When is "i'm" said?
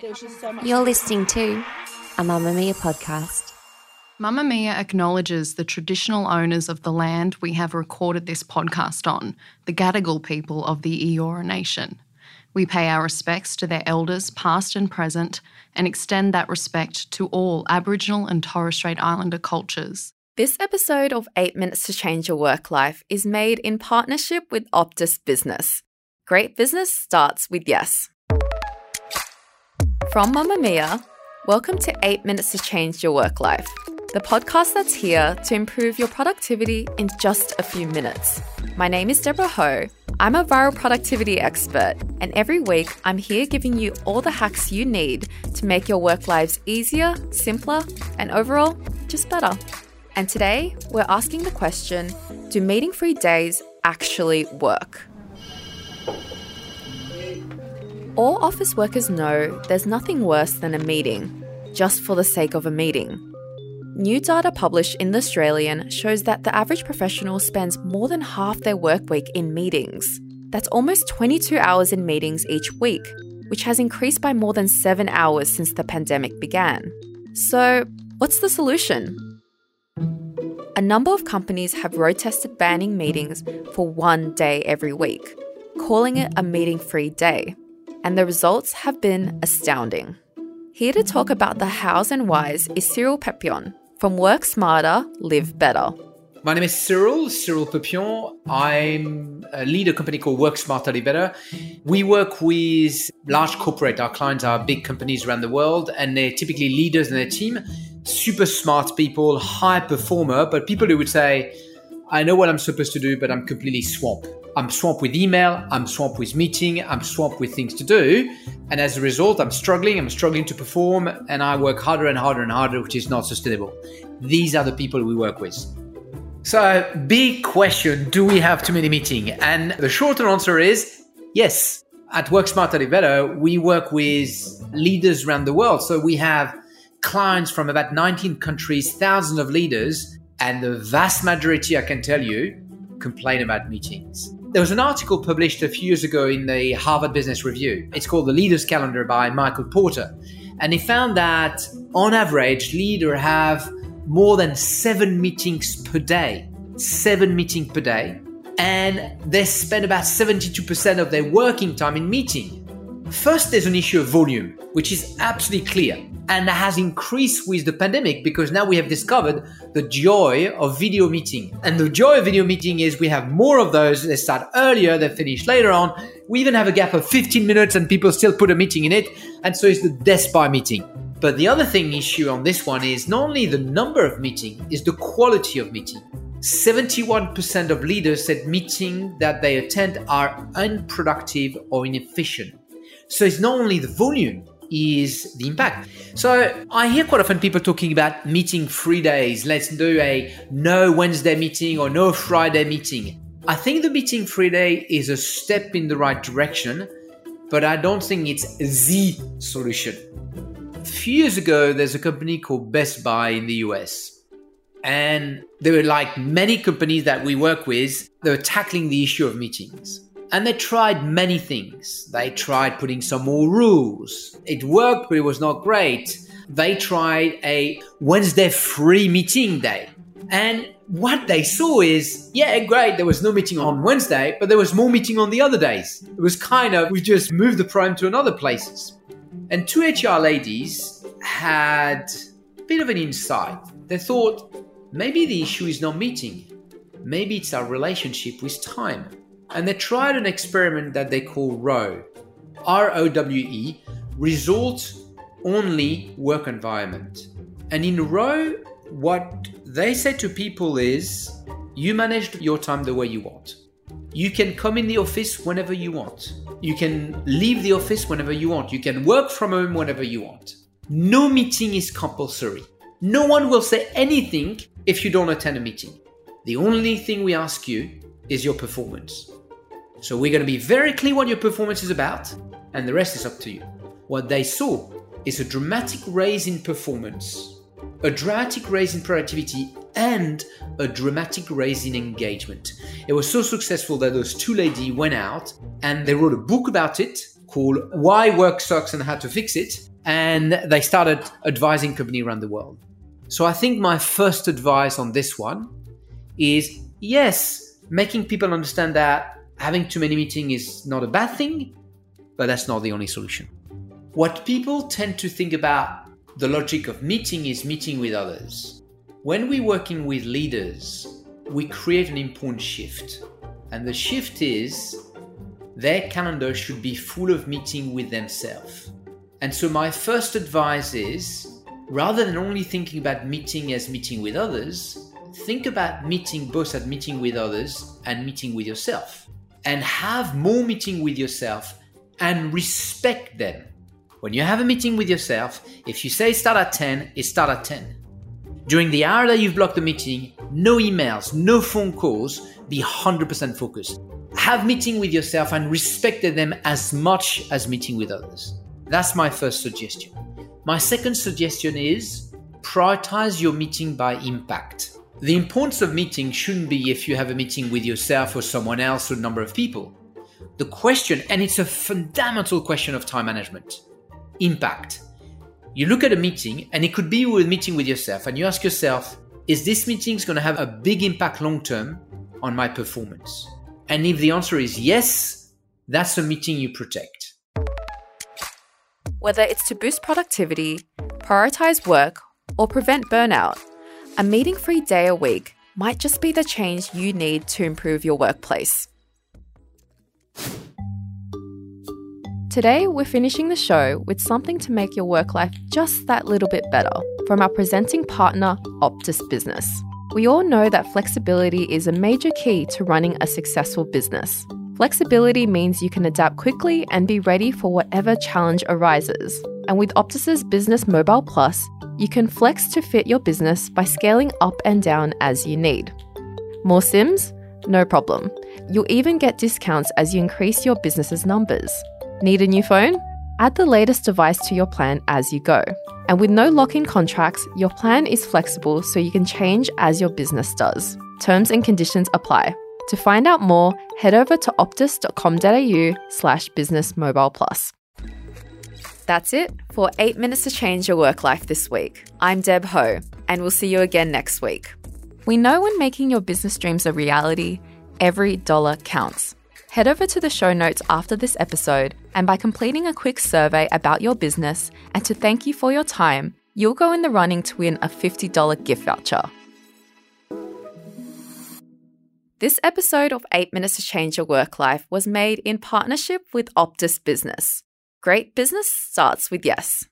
40.18-40.34, 43.04-43.18, 98.48-99.44, 112.48-112.58, 113.30-113.46, 114.56-114.70, 115.70-115.86, 116.84-117.02, 119.40-119.50, 119.98-120.10, 452.20-452.42